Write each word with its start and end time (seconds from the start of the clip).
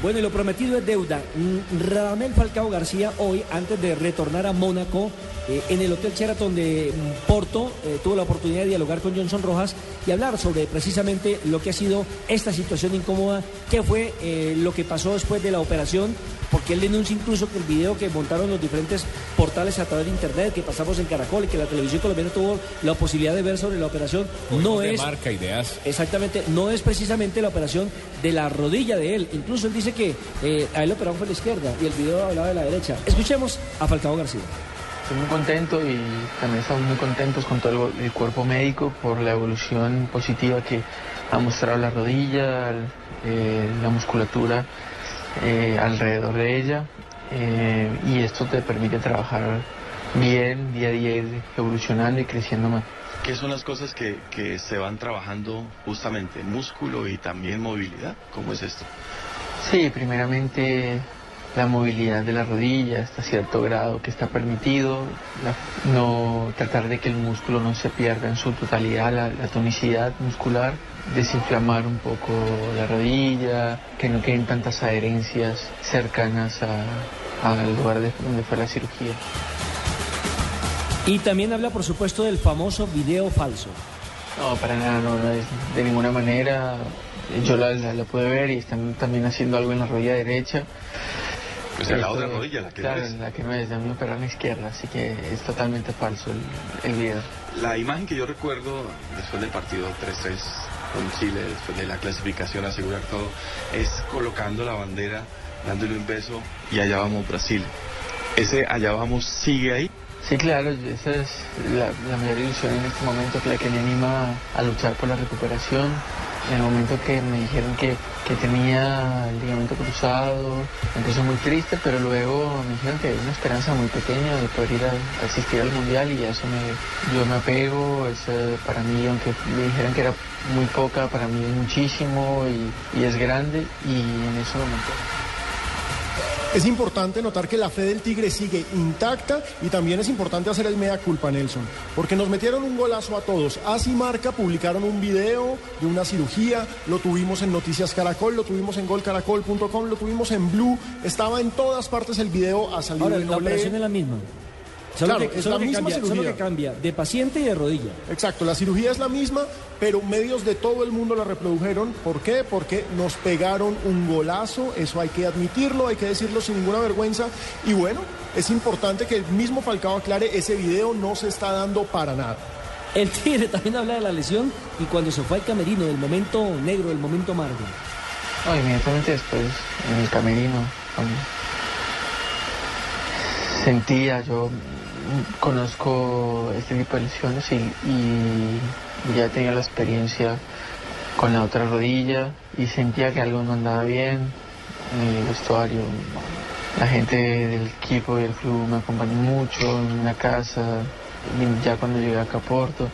Bueno, 0.00 0.18
y 0.18 0.22
lo 0.22 0.30
prometido 0.30 0.78
es 0.78 0.86
deuda. 0.86 1.22
Mm, 1.34 1.88
Radamel 1.88 2.32
Falcao 2.32 2.70
García 2.70 3.12
hoy, 3.18 3.42
antes 3.50 3.80
de 3.80 3.94
retornar 3.94 4.46
a 4.46 4.52
Mónaco, 4.52 5.10
eh, 5.48 5.60
en 5.68 5.80
el 5.80 5.92
Hotel 5.92 6.12
Sheraton 6.14 6.54
de 6.54 6.92
mm, 6.92 7.26
Porto, 7.26 7.72
eh, 7.84 7.98
tuvo 8.02 8.16
la 8.16 8.22
oportunidad 8.22 8.62
de 8.62 8.68
dialogar 8.68 9.00
con 9.00 9.14
Johnson 9.14 9.42
Rojas 9.42 9.74
y 10.06 10.10
hablar 10.10 10.38
sobre 10.38 10.66
precisamente 10.66 11.40
lo 11.44 11.60
que 11.60 11.70
ha 11.70 11.72
sido 11.72 12.06
esta 12.28 12.52
situación 12.52 12.94
incómoda, 12.94 13.42
qué 13.70 13.82
fue 13.82 14.14
eh, 14.22 14.54
lo 14.56 14.72
que 14.72 14.84
pasó 14.84 15.14
después 15.14 15.42
de 15.42 15.50
la 15.50 15.60
operación, 15.60 16.14
porque 16.52 16.74
él 16.74 16.80
denuncia 16.80 17.16
incluso 17.16 17.50
que 17.50 17.56
el 17.58 17.64
video 17.64 17.96
que 17.98 18.08
montaron 18.10 18.48
los 18.50 18.60
diferentes 18.60 19.04
portales 19.36 19.78
a 19.80 19.86
través 19.86 20.04
de 20.06 20.12
internet, 20.12 20.52
que 20.54 20.62
pasamos 20.62 20.98
en 21.00 21.06
Caracol 21.06 21.44
y 21.44 21.46
que 21.48 21.56
la 21.58 21.64
televisión 21.64 22.00
colombiana 22.00 22.30
tuvo 22.30 22.60
la 22.82 22.94
posibilidad 22.94 23.34
de 23.34 23.42
ver 23.42 23.58
sobre 23.58 23.78
la 23.80 23.86
operación, 23.86 24.26
no 24.62 24.78
de 24.78 24.94
es... 24.94 25.00
marca, 25.00 25.32
ideas. 25.32 25.78
Exactamente, 25.84 26.44
no 26.48 26.70
es 26.70 26.82
precisamente 26.82 27.42
la 27.42 27.48
operación 27.48 27.90
de 28.22 28.32
la 28.32 28.48
rodilla 28.48 28.96
de 28.96 29.14
él. 29.16 29.28
Incluso 29.32 29.66
él 29.66 29.72
dice 29.72 29.92
que 29.92 30.14
eh, 30.42 30.68
a 30.74 30.82
él 30.82 30.90
lo 30.90 30.94
operaron 30.94 31.16
fue 31.18 31.26
la 31.26 31.32
izquierda 31.32 31.72
y 31.82 31.86
el 31.86 31.92
video 31.94 32.22
hablaba 32.24 32.48
de 32.48 32.54
la 32.54 32.62
derecha. 32.64 32.96
Escuchemos 33.06 33.58
a 33.80 33.88
Falcao 33.88 34.14
García. 34.16 34.40
Estoy 35.02 35.16
muy 35.16 35.26
contento 35.26 35.80
y 35.80 35.98
también 36.40 36.60
estamos 36.60 36.82
muy 36.84 36.96
contentos 36.96 37.44
con 37.46 37.60
todo 37.60 37.90
el, 37.98 38.04
el 38.04 38.12
cuerpo 38.12 38.44
médico 38.44 38.92
por 39.02 39.18
la 39.20 39.32
evolución 39.32 40.08
positiva 40.12 40.62
que 40.62 40.80
ha 41.30 41.38
mostrado 41.38 41.78
la 41.78 41.90
rodilla, 41.90 42.70
el- 42.70 42.86
eh, 43.24 43.68
la 43.82 43.88
musculatura 43.88 44.64
eh, 45.40 45.78
alrededor 45.80 46.34
de 46.34 46.56
ella 46.56 46.84
eh, 47.30 47.90
y 48.06 48.20
esto 48.20 48.44
te 48.46 48.60
permite 48.62 48.98
trabajar 48.98 49.60
bien, 50.14 50.72
día 50.74 50.88
a 50.88 50.92
día 50.92 51.16
ir 51.16 51.42
evolucionando 51.56 52.20
y 52.20 52.24
creciendo 52.24 52.68
más. 52.68 52.84
¿Qué 53.24 53.34
son 53.36 53.50
las 53.50 53.62
cosas 53.64 53.94
que, 53.94 54.18
que 54.30 54.58
se 54.58 54.76
van 54.78 54.98
trabajando 54.98 55.66
justamente? 55.84 56.42
Músculo 56.42 57.06
y 57.08 57.18
también 57.18 57.60
movilidad. 57.60 58.16
¿Cómo 58.34 58.52
es 58.52 58.62
esto? 58.62 58.84
Sí, 59.70 59.90
primeramente 59.90 60.98
la 61.56 61.66
movilidad 61.66 62.22
de 62.24 62.32
la 62.32 62.44
rodilla 62.44 63.02
hasta 63.02 63.22
cierto 63.22 63.60
grado 63.62 64.00
que 64.02 64.10
está 64.10 64.26
permitido, 64.26 65.06
la- 65.44 65.54
no 65.92 66.52
tratar 66.56 66.88
de 66.88 66.98
que 66.98 67.10
el 67.10 67.16
músculo 67.16 67.60
no 67.60 67.74
se 67.74 67.90
pierda 67.90 68.28
en 68.28 68.36
su 68.36 68.52
totalidad, 68.52 69.12
la, 69.12 69.28
la 69.28 69.46
tonicidad 69.48 70.12
muscular, 70.18 70.74
desinflamar 71.14 71.86
un 71.86 71.98
poco 71.98 72.32
la 72.76 72.86
rodilla, 72.86 73.80
que 73.98 74.08
no 74.08 74.22
queden 74.22 74.46
tantas 74.46 74.82
adherencias 74.82 75.68
cercanas 75.82 76.60
a- 76.62 77.48
al 77.48 77.74
lugar 77.76 77.98
de- 78.00 78.12
donde 78.22 78.42
fue 78.44 78.56
la 78.56 78.66
cirugía. 78.66 79.12
Y 81.06 81.18
también 81.18 81.52
habla, 81.52 81.70
por 81.70 81.82
supuesto, 81.82 82.22
del 82.22 82.38
famoso 82.38 82.86
video 82.86 83.28
falso. 83.30 83.68
No, 84.38 84.54
para 84.56 84.76
nada, 84.76 85.00
no, 85.00 85.18
no 85.18 85.30
es 85.32 85.44
de 85.74 85.82
ninguna 85.84 86.12
manera. 86.12 86.76
Yo 87.44 87.56
la, 87.56 87.70
la, 87.72 87.92
la 87.94 88.04
pude 88.04 88.28
ver 88.28 88.50
y 88.50 88.58
están 88.58 88.94
también 88.94 89.24
haciendo 89.26 89.56
algo 89.56 89.72
en 89.72 89.80
la 89.80 89.86
rodilla 89.86 90.14
derecha. 90.14 90.62
Pues 91.76 91.90
en 91.90 92.00
la 92.02 92.10
otra 92.10 92.26
rodilla, 92.28 92.60
la 92.60 92.68
que 92.68 92.82
no 92.82 92.88
Claro, 92.88 93.02
es. 93.02 93.12
la 93.14 93.30
que 93.32 93.42
no 93.42 93.52
es, 93.52 93.70
a 93.72 93.78
mí 93.78 93.86
me 93.86 93.92
operaron 93.92 94.20
la 94.20 94.26
izquierda, 94.26 94.68
así 94.68 94.86
que 94.88 95.12
es 95.32 95.40
totalmente 95.40 95.92
falso 95.92 96.30
el, 96.30 96.90
el 96.90 96.96
video. 96.98 97.20
La 97.60 97.76
imagen 97.78 98.06
que 98.06 98.14
yo 98.14 98.26
recuerdo 98.26 98.84
después 99.16 99.40
del 99.40 99.50
partido 99.50 99.88
3-3 99.88 100.36
con 100.92 101.10
Chile, 101.18 101.42
después 101.42 101.76
de 101.76 101.86
la 101.86 101.96
clasificación, 101.96 102.64
asegurar 102.64 103.00
todo, 103.02 103.28
es 103.72 103.88
colocando 104.10 104.64
la 104.64 104.74
bandera, 104.74 105.24
dándole 105.66 105.96
un 105.96 106.06
beso 106.06 106.40
y 106.70 106.80
allá 106.80 106.98
vamos 106.98 107.26
Brasil. 107.26 107.62
¿Ese 108.36 108.66
allá 108.66 108.92
vamos 108.92 109.24
sigue 109.24 109.72
ahí? 109.72 109.90
Sí, 110.28 110.36
claro, 110.36 110.70
esa 110.70 111.10
es 111.10 111.28
la, 111.74 111.90
la 112.08 112.16
mayor 112.16 112.38
ilusión 112.38 112.72
en 112.72 112.84
este 112.84 113.04
momento, 113.04 113.42
que 113.42 113.48
la 113.48 113.58
que 113.58 113.68
me 113.68 113.78
anima 113.80 114.34
a 114.54 114.62
luchar 114.62 114.94
por 114.94 115.08
la 115.08 115.16
recuperación. 115.16 115.92
En 116.48 116.56
el 116.56 116.62
momento 116.62 116.98
que 117.06 117.20
me 117.22 117.40
dijeron 117.40 117.74
que, 117.76 117.96
que 118.26 118.34
tenía 118.36 119.28
el 119.28 119.40
ligamento 119.40 119.74
cruzado, 119.74 120.56
puse 121.06 121.22
muy 121.22 121.36
triste, 121.36 121.78
pero 121.82 121.98
luego 122.00 122.62
me 122.66 122.74
dijeron 122.74 122.98
que 122.98 123.08
hay 123.08 123.18
una 123.18 123.32
esperanza 123.32 123.74
muy 123.74 123.88
pequeña 123.88 124.36
de 124.36 124.48
poder 124.48 124.72
ir 124.72 124.84
a, 124.84 125.24
asistir 125.24 125.60
al 125.60 125.70
mundial 125.70 126.10
y 126.10 126.24
eso 126.24 126.42
me, 126.46 127.14
yo 127.16 127.24
me 127.26 127.36
apego. 127.36 128.08
Es, 128.08 128.18
eh, 128.28 128.56
para 128.66 128.82
mí, 128.82 129.06
aunque 129.06 129.32
me 129.56 129.64
dijeran 129.64 129.94
que 129.94 130.00
era 130.00 130.14
muy 130.54 130.66
poca, 130.66 131.06
para 131.08 131.26
mí 131.28 131.44
es 131.44 131.56
muchísimo 131.56 132.44
y, 132.48 132.98
y 132.98 133.04
es 133.04 133.16
grande 133.16 133.66
y 133.86 134.00
en 134.00 134.36
eso 134.38 134.58
me 134.58 134.66
mantengo. 134.66 135.21
Es 136.54 136.66
importante 136.66 137.22
notar 137.22 137.48
que 137.48 137.56
la 137.56 137.70
fe 137.70 137.80
del 137.80 138.02
Tigre 138.02 138.30
sigue 138.30 138.62
intacta 138.74 139.42
y 139.62 139.68
también 139.68 140.00
es 140.00 140.10
importante 140.10 140.50
hacer 140.50 140.66
el 140.66 140.76
mea 140.76 140.98
culpa, 140.98 141.30
Nelson, 141.30 141.62
porque 141.96 142.14
nos 142.14 142.28
metieron 142.28 142.62
un 142.62 142.76
golazo 142.76 143.16
a 143.16 143.22
todos. 143.22 143.58
Así 143.64 143.88
Marca 143.90 144.32
publicaron 144.32 144.84
un 144.84 145.00
video 145.00 145.56
de 145.80 145.86
una 145.86 146.04
cirugía, 146.04 146.66
lo 146.88 146.98
tuvimos 146.98 147.40
en 147.40 147.52
Noticias 147.52 147.94
Caracol, 147.94 148.36
lo 148.36 148.44
tuvimos 148.44 148.76
en 148.76 148.86
golcaracol.com, 148.86 149.86
lo 149.86 149.96
tuvimos 149.96 150.30
en 150.30 150.52
Blue, 150.52 150.78
estaba 151.02 151.40
en 151.40 151.52
todas 151.52 151.88
partes 151.88 152.18
el 152.18 152.28
video, 152.28 152.76
ha 152.76 152.82
salido 152.82 153.06
Ahora, 153.06 153.16
en 153.16 153.30
la 153.30 153.36
operación 153.38 153.74
es 153.74 153.80
la 153.80 153.88
misma. 153.88 154.16
Solo, 154.98 155.14
Claro, 155.16 155.30
que, 155.30 155.38
es 155.38 155.44
solo 155.44 155.56
la 155.56 155.60
que 155.60 155.66
misma 155.66 155.80
cambia, 155.80 155.94
solo 156.00 156.06
cirugía. 156.12 156.32
que 156.32 156.38
cambia 156.38 156.72
de 156.74 156.92
paciente 156.92 157.40
y 157.40 157.44
de 157.44 157.54
rodilla. 157.54 157.92
Exacto, 158.10 158.44
la 158.44 158.54
cirugía 158.54 158.90
es 158.90 158.98
la 158.98 159.08
misma, 159.08 159.42
pero 159.80 160.02
medios 160.02 160.44
de 160.44 160.54
todo 160.54 160.84
el 160.84 160.92
mundo 160.92 161.14
la 161.14 161.24
reprodujeron. 161.24 161.92
¿Por 162.04 162.20
qué? 162.20 162.44
Porque 162.44 162.84
nos 162.96 163.14
pegaron 163.14 163.76
un 163.86 164.06
golazo, 164.06 164.74
eso 164.76 165.00
hay 165.00 165.08
que 165.08 165.26
admitirlo, 165.26 165.88
hay 165.88 165.96
que 165.96 166.06
decirlo 166.06 166.40
sin 166.42 166.56
ninguna 166.56 166.78
vergüenza. 166.80 167.26
Y 167.64 167.72
bueno, 167.72 168.00
es 168.36 168.50
importante 168.50 169.06
que 169.06 169.16
el 169.16 169.24
mismo 169.28 169.62
Falcao 169.62 169.96
aclare, 169.96 170.36
ese 170.36 170.56
video 170.56 170.92
no 170.92 171.14
se 171.16 171.28
está 171.28 171.52
dando 171.52 171.84
para 171.84 172.14
nada. 172.14 172.36
El 172.94 173.08
Tigre 173.08 173.48
también 173.48 173.76
habla 173.76 173.94
de 173.94 174.00
la 174.02 174.12
lesión 174.12 174.52
y 174.78 174.84
cuando 174.84 175.10
se 175.10 175.22
fue 175.22 175.38
al 175.38 175.44
camerino, 175.44 175.86
del 175.86 175.96
momento 175.96 176.44
negro, 176.62 176.90
del 176.90 176.98
momento 176.98 177.32
amargo. 177.32 177.56
No, 178.44 178.54
inmediatamente 178.56 179.12
después, 179.12 179.42
en 179.90 180.00
el 180.02 180.08
camerino, 180.10 180.60
sentía, 183.64 184.20
yo 184.22 184.50
conozco 185.40 186.52
este 186.56 186.76
tipo 186.76 186.96
de 186.96 187.02
lesiones 187.02 187.50
y, 187.52 187.56
y 187.56 189.16
ya 189.16 189.28
tenía 189.28 189.52
la 189.52 189.60
experiencia 189.60 190.36
con 191.16 191.32
la 191.32 191.42
otra 191.42 191.66
rodilla 191.66 192.30
y 192.56 192.66
sentía 192.66 193.12
que 193.12 193.20
algo 193.20 193.42
no 193.42 193.52
andaba 193.52 193.84
bien 193.84 194.32
en 195.00 195.16
el 195.16 195.24
vestuario. 195.24 195.82
La 196.78 196.86
gente 196.86 197.16
del 197.16 197.66
equipo 197.66 198.18
y 198.18 198.22
del 198.22 198.32
club 198.32 198.66
me 198.68 198.76
acompañó 198.78 199.12
mucho 199.12 199.60
en 199.78 200.04
la 200.04 200.14
casa, 200.14 200.82
ya 201.64 201.76
cuando 201.76 202.00
llegué 202.00 202.18
acá 202.18 202.38
a 202.38 202.40
Porto. 202.40 202.88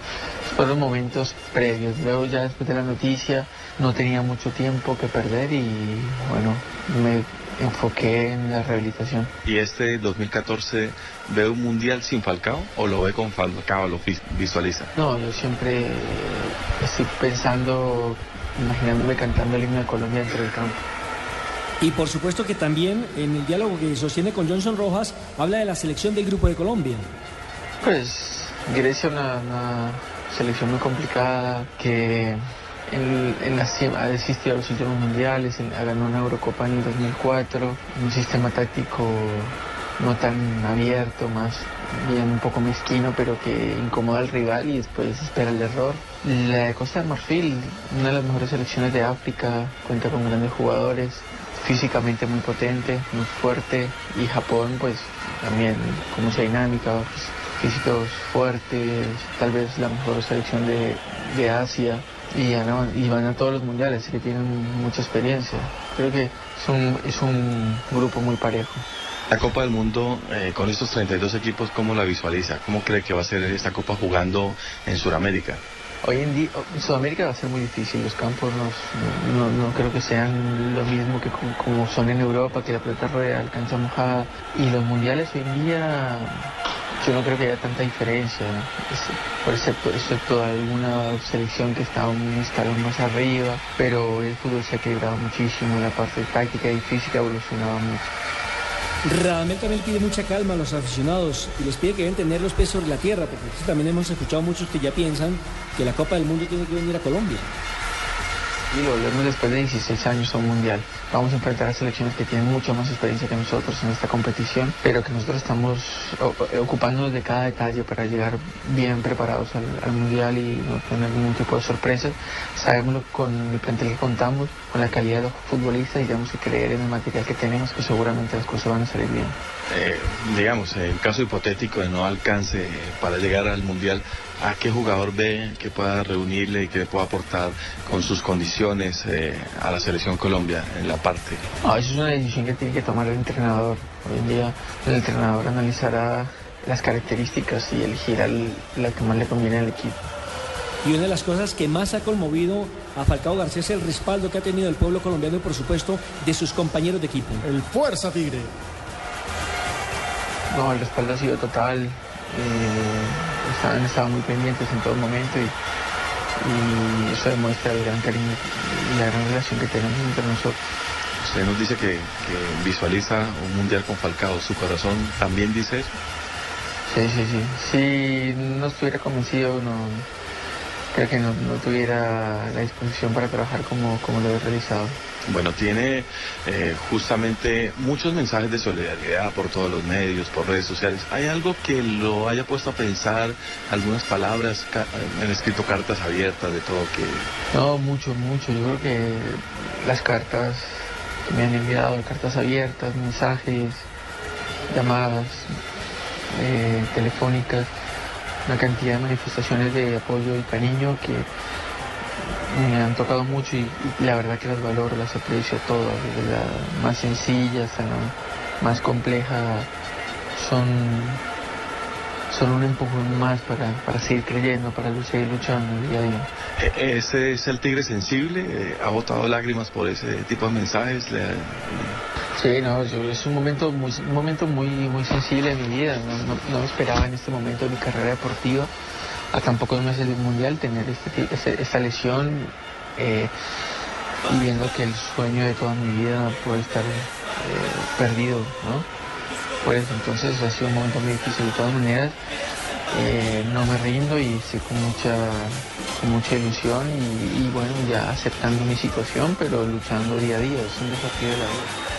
Fueron 0.56 0.80
momentos 0.80 1.34
previos. 1.52 1.98
Luego 2.00 2.26
ya 2.26 2.42
después 2.42 2.68
de 2.68 2.74
la 2.74 2.82
noticia 2.82 3.46
no 3.78 3.94
tenía 3.94 4.22
mucho 4.22 4.50
tiempo 4.50 4.96
que 4.98 5.06
perder 5.06 5.52
y 5.52 6.00
bueno, 6.28 6.54
me 7.02 7.22
enfoqué 7.60 8.32
en 8.32 8.50
la 8.50 8.62
rehabilitación. 8.62 9.26
¿Y 9.46 9.58
este 9.58 9.98
2014 9.98 10.90
ve 11.34 11.48
un 11.48 11.62
mundial 11.62 12.02
sin 12.02 12.22
Falcao 12.22 12.60
o 12.76 12.86
lo 12.86 13.02
ve 13.02 13.12
con 13.12 13.30
Falcao, 13.32 13.88
lo 13.88 13.98
vis- 14.04 14.20
visualiza? 14.38 14.84
No, 14.96 15.18
yo 15.18 15.32
siempre 15.32 15.86
estoy 16.84 17.06
pensando, 17.20 18.16
imaginándome 18.62 19.14
cantando 19.16 19.56
el 19.56 19.64
himno 19.64 19.78
de 19.80 19.86
Colombia 19.86 20.20
dentro 20.20 20.42
del 20.42 20.52
campo. 20.52 20.74
Y 21.80 21.90
por 21.92 22.08
supuesto 22.08 22.44
que 22.44 22.54
también 22.56 23.06
en 23.16 23.36
el 23.36 23.46
diálogo 23.46 23.78
que 23.78 23.94
sostiene 23.94 24.32
con 24.32 24.48
Johnson 24.48 24.76
Rojas 24.76 25.14
habla 25.38 25.58
de 25.58 25.64
la 25.64 25.74
selección 25.76 26.14
del 26.14 26.24
grupo 26.26 26.48
de 26.48 26.54
Colombia. 26.56 26.96
Pues 27.84 28.44
Grecia 28.74 29.08
una, 29.08 29.36
una 29.38 29.92
selección 30.36 30.70
muy 30.70 30.80
complicada 30.80 31.64
que 31.80 32.36
en, 32.92 33.56
la, 33.56 33.62
ha 33.62 34.04
asistido 34.14 34.54
a 34.54 34.58
los 34.58 34.70
últimos 34.70 34.98
mundiales, 34.98 35.58
en- 35.60 35.70
ganó 35.70 36.06
una 36.06 36.18
Eurocopa 36.18 36.66
en 36.66 36.78
el 36.78 36.84
2004, 36.84 37.76
un 38.02 38.10
sistema 38.10 38.50
táctico 38.50 39.06
no 40.00 40.14
tan 40.16 40.64
abierto, 40.64 41.28
más 41.28 41.56
bien 42.08 42.30
un 42.30 42.38
poco 42.38 42.60
mezquino, 42.60 43.12
pero 43.16 43.38
que 43.40 43.76
incomoda 43.78 44.20
al 44.20 44.28
rival 44.28 44.68
y 44.68 44.76
después 44.78 45.20
espera 45.20 45.50
el 45.50 45.60
error. 45.60 45.94
La 46.24 46.66
de 46.68 46.74
Costa 46.74 47.02
de 47.02 47.08
Marfil, 47.08 47.60
una 47.98 48.08
de 48.08 48.14
las 48.14 48.24
mejores 48.24 48.50
selecciones 48.50 48.92
de 48.92 49.02
África, 49.02 49.66
cuenta 49.86 50.08
con 50.08 50.24
grandes 50.24 50.52
jugadores, 50.52 51.12
físicamente 51.64 52.26
muy 52.26 52.38
potente, 52.40 53.00
muy 53.12 53.24
fuerte, 53.42 53.88
y 54.16 54.26
Japón 54.26 54.76
pues 54.78 54.96
también 55.42 55.76
con 56.14 56.24
mucha 56.26 56.42
dinámica, 56.42 56.92
pues, 57.12 57.28
físicos 57.60 58.08
fuertes, 58.32 59.06
tal 59.40 59.50
vez 59.50 59.76
la 59.78 59.88
mejor 59.88 60.22
selección 60.22 60.64
de, 60.66 60.96
de 61.36 61.50
Asia, 61.50 61.98
y, 62.36 62.52
y 62.98 63.08
van 63.08 63.26
a 63.26 63.34
todos 63.34 63.52
los 63.52 63.62
mundiales, 63.62 64.02
así 64.02 64.12
que 64.12 64.20
tienen 64.20 64.44
mucha 64.82 65.02
experiencia. 65.02 65.58
Creo 65.96 66.10
que 66.10 66.24
es 66.24 66.68
un, 66.68 66.98
es 67.04 67.20
un 67.22 67.76
grupo 67.90 68.20
muy 68.20 68.36
parejo. 68.36 68.70
La 69.30 69.38
Copa 69.38 69.60
del 69.60 69.70
Mundo, 69.70 70.18
eh, 70.30 70.52
con 70.54 70.70
estos 70.70 70.90
32 70.90 71.34
equipos, 71.34 71.70
¿cómo 71.70 71.94
la 71.94 72.04
visualiza? 72.04 72.58
¿Cómo 72.64 72.80
cree 72.80 73.02
que 73.02 73.12
va 73.12 73.20
a 73.20 73.24
ser 73.24 73.42
esta 73.42 73.70
Copa 73.72 73.94
jugando 73.94 74.54
en 74.86 74.96
Sudamérica? 74.96 75.56
Hoy 76.06 76.18
en 76.18 76.34
día, 76.34 76.48
en 76.74 76.80
Sudamérica 76.80 77.24
va 77.24 77.32
a 77.32 77.34
ser 77.34 77.50
muy 77.50 77.62
difícil, 77.62 78.02
los 78.04 78.14
campos 78.14 78.52
no, 78.54 78.70
no, 79.34 79.50
no 79.50 79.74
creo 79.74 79.92
que 79.92 80.00
sean 80.00 80.74
lo 80.74 80.84
mismo 80.84 81.20
que 81.20 81.28
como, 81.28 81.58
como 81.58 81.86
son 81.88 82.08
en 82.08 82.20
Europa, 82.20 82.62
que 82.62 82.72
la 82.72 82.78
pelota 82.78 83.08
rueda, 83.08 83.40
alcanza 83.40 83.76
mojada. 83.76 84.24
Y 84.56 84.70
los 84.70 84.84
mundiales 84.84 85.28
hoy 85.34 85.42
en 85.42 85.66
día, 85.66 86.18
yo 87.06 87.14
no 87.14 87.22
creo 87.22 87.38
que 87.38 87.44
haya 87.44 87.56
tanta 87.56 87.82
diferencia, 87.82 88.46
por 89.44 89.54
excepto, 89.54 89.90
excepto 89.90 90.42
alguna 90.42 91.18
selección 91.30 91.74
que 91.74 91.82
está 91.82 92.08
un 92.08 92.38
escalón 92.40 92.82
más 92.82 92.98
arriba, 93.00 93.56
pero 93.76 94.22
el 94.22 94.34
fútbol 94.36 94.62
se 94.64 94.76
ha 94.76 94.78
equilibrado 94.78 95.16
muchísimo, 95.16 95.78
la 95.80 95.90
parte 95.90 96.22
táctica 96.32 96.70
y 96.70 96.80
física 96.80 97.18
ha 97.18 97.22
evolucionado 97.22 97.78
mucho. 97.78 98.02
Radamel 99.22 99.56
también 99.58 99.80
pide 99.82 100.00
mucha 100.00 100.24
calma 100.24 100.54
a 100.54 100.56
los 100.56 100.72
aficionados 100.72 101.48
y 101.60 101.64
les 101.64 101.76
pide 101.76 101.92
que 101.92 102.02
deben 102.02 102.16
tener 102.16 102.40
los 102.40 102.52
pies 102.52 102.70
sobre 102.70 102.88
la 102.88 102.96
tierra, 102.96 103.26
porque 103.26 103.46
también 103.64 103.88
hemos 103.88 104.10
escuchado 104.10 104.42
muchos 104.42 104.68
que 104.68 104.80
ya 104.80 104.90
piensan 104.90 105.38
que 105.76 105.84
la 105.84 105.92
Copa 105.92 106.16
del 106.16 106.24
Mundo 106.24 106.46
tiene 106.46 106.64
que 106.64 106.74
venir 106.74 106.96
a 106.96 106.98
Colombia. 106.98 107.38
Y 108.76 108.82
lo 108.82 108.90
volvemos 108.90 109.24
después 109.24 109.50
de 109.50 109.58
16 109.58 110.06
años 110.06 110.34
a 110.34 110.38
un 110.38 110.48
mundial. 110.48 110.80
Vamos 111.10 111.32
a 111.32 111.36
enfrentar 111.36 111.68
a 111.68 111.72
selecciones 111.72 112.14
que 112.14 112.24
tienen 112.24 112.48
mucha 112.48 112.74
más 112.74 112.88
experiencia 112.90 113.26
que 113.26 113.34
nosotros 113.34 113.82
en 113.82 113.90
esta 113.90 114.08
competición, 114.08 114.74
pero 114.82 115.02
que 115.02 115.10
nosotros 115.10 115.38
estamos 115.38 115.78
ocupándonos 116.60 117.12
de 117.12 117.22
cada 117.22 117.44
detalle 117.44 117.82
para 117.82 118.04
llegar 118.04 118.34
bien 118.76 119.00
preparados 119.00 119.54
al, 119.56 119.64
al 119.82 119.92
mundial 119.92 120.36
y 120.36 120.62
no 120.68 120.78
tener 120.88 121.08
ningún 121.10 121.32
tipo 121.32 121.56
de 121.56 121.62
sorpresas. 121.62 122.12
Sabemos 122.56 123.04
con 123.10 123.52
el 123.52 123.58
plantel 123.58 123.88
que 123.88 123.96
contamos, 123.96 124.50
con 124.70 124.82
la 124.82 124.88
calidad 124.88 125.18
de 125.18 125.22
los 125.22 125.32
futbolistas 125.48 126.02
y 126.02 126.04
tenemos 126.04 126.30
que 126.30 126.38
creer 126.38 126.72
en 126.72 126.82
el 126.82 126.88
material 126.88 127.24
que 127.24 127.34
tenemos 127.34 127.72
que 127.72 127.82
seguramente 127.82 128.36
las 128.36 128.44
cosas 128.44 128.68
van 128.68 128.82
a 128.82 128.86
salir 128.86 129.08
bien. 129.08 129.26
Eh, 129.74 129.98
digamos, 130.36 130.76
el 130.76 130.98
caso 131.00 131.22
hipotético 131.22 131.80
de 131.80 131.88
no 131.88 132.04
alcance 132.04 132.68
para 133.00 133.16
llegar 133.18 133.48
al 133.48 133.62
Mundial, 133.62 134.02
¿a 134.44 134.54
qué 134.54 134.70
jugador 134.70 135.12
ve 135.12 135.52
que 135.58 135.70
pueda 135.70 136.02
reunirle 136.02 136.64
y 136.64 136.68
que 136.68 136.80
le 136.80 136.86
pueda 136.86 137.04
aportar 137.06 137.50
con 137.90 138.02
sus 138.02 138.22
condiciones 138.22 139.04
eh, 139.06 139.34
a 139.62 139.70
la 139.70 139.80
selección 139.80 140.16
Colombia 140.16 140.64
en 140.78 140.86
la 140.88 140.96
parte? 140.96 141.36
Ah, 141.64 141.78
eso 141.78 141.90
es 141.92 141.96
una 141.96 142.06
decisión 142.06 142.46
que 142.46 142.52
tiene 142.54 142.72
que 142.74 142.82
tomar 142.82 143.06
el 143.06 143.14
entrenador. 143.14 143.76
Hoy 144.10 144.18
en 144.18 144.28
día 144.28 144.52
el 144.86 144.94
entrenador 144.94 145.46
analizará 145.48 146.24
las 146.66 146.82
características 146.82 147.72
y 147.72 147.82
elegirá 147.82 148.26
el- 148.26 148.52
la 148.76 148.90
que 148.90 149.02
más 149.02 149.16
le 149.16 149.26
conviene 149.26 149.58
al 149.58 149.68
equipo. 149.68 149.94
Y 150.86 150.90
una 150.92 151.02
de 151.02 151.08
las 151.08 151.24
cosas 151.24 151.54
que 151.54 151.66
más 151.66 151.92
ha 151.94 152.00
conmovido 152.00 152.64
a 152.96 153.04
Falcao 153.04 153.36
García 153.36 153.60
es 153.60 153.70
el 153.70 153.80
respaldo 153.80 154.30
que 154.30 154.38
ha 154.38 154.40
tenido 154.40 154.68
el 154.68 154.76
pueblo 154.76 155.00
colombiano 155.02 155.36
y 155.36 155.40
por 155.40 155.52
supuesto 155.52 155.98
de 156.24 156.32
sus 156.34 156.52
compañeros 156.52 157.00
de 157.00 157.08
equipo. 157.08 157.34
El 157.46 157.60
Fuerza 157.62 158.10
Tigre. 158.12 158.38
No, 160.56 160.72
el 160.72 160.78
respaldo 160.80 161.14
ha 161.14 161.18
sido 161.18 161.36
total. 161.36 161.84
eh, 161.84 161.88
han 163.64 163.84
estado 163.84 164.08
muy 164.08 164.20
pendientes 164.22 164.68
en 164.72 164.80
todo 164.80 164.94
momento 164.94 165.38
y, 165.38 165.42
y 165.44 167.12
eso 167.12 167.30
demuestra 167.30 167.72
el 167.72 167.84
gran 167.84 168.00
cariño 168.00 168.34
y 168.94 168.98
la 168.98 169.06
gran 169.06 169.24
relación 169.28 169.60
que 169.60 169.66
tenemos 169.66 169.98
entre 169.98 170.26
nosotros. 170.26 170.62
Usted 171.24 171.44
nos 171.44 171.58
dice 171.58 171.76
que, 171.76 171.98
que 172.26 172.64
visualiza 172.64 173.26
un 173.44 173.56
Mundial 173.56 173.84
con 173.84 173.96
Falcao, 173.96 174.40
¿su 174.40 174.54
corazón 174.54 174.96
también 175.18 175.52
dice 175.52 175.80
eso? 175.80 175.88
Sí, 176.94 177.02
sí, 177.14 177.26
sí. 177.30 177.42
Si 177.70 178.34
no 178.58 178.66
estuviera 178.66 178.98
convencido, 178.98 179.60
no 179.60 179.88
creo 180.98 181.08
que 181.08 181.18
no, 181.20 181.32
no 181.32 181.54
tuviera 181.62 182.50
la 182.52 182.60
disposición 182.60 183.14
para 183.14 183.28
trabajar 183.28 183.60
como, 183.62 183.98
como 184.00 184.20
lo 184.20 184.34
he 184.34 184.38
realizado. 184.40 184.86
Bueno, 185.32 185.52
tiene 185.52 186.02
eh, 186.46 186.74
justamente 186.90 187.72
muchos 187.78 188.14
mensajes 188.14 188.50
de 188.50 188.58
solidaridad 188.58 189.30
por 189.32 189.48
todos 189.48 189.70
los 189.70 189.84
medios, 189.84 190.28
por 190.28 190.48
redes 190.48 190.64
sociales. 190.64 191.00
¿Hay 191.12 191.26
algo 191.26 191.54
que 191.64 191.82
lo 191.82 192.28
haya 192.28 192.44
puesto 192.44 192.70
a 192.70 192.72
pensar, 192.72 193.30
algunas 193.70 194.02
palabras, 194.04 194.64
han 195.22 195.30
escrito 195.30 195.62
cartas 195.62 196.00
abiertas 196.00 196.52
de 196.52 196.60
todo 196.60 196.80
que... 196.96 197.56
No, 197.56 197.78
mucho, 197.78 198.12
mucho. 198.14 198.52
Yo 198.52 198.64
creo 198.64 198.80
que 198.80 199.12
las 199.86 200.02
cartas 200.02 200.56
que 201.28 201.34
me 201.34 201.44
han 201.44 201.54
enviado, 201.54 202.00
cartas 202.02 202.36
abiertas, 202.36 202.94
mensajes, 202.96 203.72
llamadas 204.74 205.26
eh, 206.40 206.82
telefónicas, 206.94 207.66
una 208.48 208.56
cantidad 208.56 208.94
de 208.94 209.02
manifestaciones 209.02 209.74
de 209.74 209.96
apoyo 209.96 210.34
y 210.34 210.42
cariño 210.42 210.96
que 211.04 211.14
me 212.58 212.82
han 212.82 212.94
tocado 212.94 213.22
mucho 213.22 213.56
y, 213.56 213.60
y 214.00 214.04
la 214.04 214.16
verdad 214.16 214.38
que 214.38 214.48
las 214.48 214.60
valoro, 214.62 214.96
las 214.96 215.14
aprecio 215.14 215.58
todas, 215.68 215.94
desde 216.02 216.32
la 216.32 216.42
más 216.82 216.96
sencilla 216.96 217.64
hasta 217.64 217.82
la 217.82 217.96
más 218.62 218.80
compleja, 218.80 219.36
son, 220.48 220.66
son 222.36 222.52
un 222.52 222.64
empujón 222.64 223.18
más 223.18 223.40
para, 223.42 223.70
para 223.84 223.98
seguir 223.98 224.24
creyendo, 224.24 224.70
para 224.70 224.90
seguir 225.04 225.28
luchando 225.28 225.88
día 225.88 225.98
a 225.98 226.02
día. 226.02 226.28
Eh, 226.60 226.96
¿Ese 226.98 227.32
es 227.32 227.46
el 227.46 227.60
tigre 227.60 227.82
sensible? 227.82 228.44
Eh, 228.48 228.78
¿Ha 228.84 228.88
botado 228.90 229.26
lágrimas 229.28 229.70
por 229.70 229.88
ese 229.88 230.06
tipo 230.28 230.46
de 230.46 230.52
mensajes? 230.52 231.10
Le- 231.10 231.36
Sí, 232.42 232.60
no, 232.62 232.82
es 232.82 233.26
un 233.26 233.34
momento 233.34 233.72
muy, 233.72 233.92
un 233.98 234.14
momento 234.14 234.46
muy, 234.46 234.68
muy 234.68 235.04
sensible 235.04 235.54
de 235.56 235.62
mi 235.62 235.76
vida. 235.76 235.98
No, 235.98 236.16
no, 236.34 236.38
no 236.58 236.64
esperaba 236.64 237.06
en 237.06 237.14
este 237.14 237.30
momento 237.32 237.64
de 237.64 237.70
mi 237.72 237.76
carrera 237.76 238.10
deportiva, 238.10 238.66
a 239.32 239.40
tan 239.40 239.58
pocos 239.58 239.82
meses 239.82 240.06
del 240.06 240.16
mundial, 240.16 240.56
tener 240.58 240.84
este, 240.88 241.28
esta 241.62 241.78
lesión 241.80 242.46
eh, 242.96 243.28
y 244.32 244.38
viendo 244.38 244.70
que 244.72 244.84
el 244.84 244.94
sueño 245.16 245.44
de 245.44 245.54
toda 245.54 245.74
mi 245.74 246.00
vida 246.04 246.30
puede 246.44 246.60
estar 246.60 246.82
eh, 246.84 247.70
perdido, 247.98 248.38
¿no? 248.38 248.84
Pues 249.64 249.84
entonces 249.90 250.40
ha 250.40 250.50
sido 250.50 250.68
un 250.68 250.74
momento 250.74 251.00
muy 251.00 251.12
difícil. 251.12 251.46
De 251.46 251.52
todas 251.52 251.72
maneras, 251.74 252.12
eh, 252.96 253.44
no 253.52 253.64
me 253.66 253.76
rindo 253.78 254.18
y 254.18 254.34
estoy 254.34 254.60
con 254.60 254.82
mucha, 254.82 255.14
con 256.00 256.10
mucha 256.10 256.36
ilusión 256.36 256.86
y, 256.88 257.44
y 257.44 257.50
bueno, 257.52 257.72
ya 257.88 258.10
aceptando 258.10 258.64
mi 258.64 258.76
situación, 258.76 259.36
pero 259.38 259.64
luchando 259.64 260.16
día 260.16 260.36
a 260.36 260.40
día. 260.40 260.60
Es 260.60 260.80
un 260.80 260.90
desafío 260.90 261.28
de 261.28 261.36
la 261.36 261.44
vida. 261.44 261.97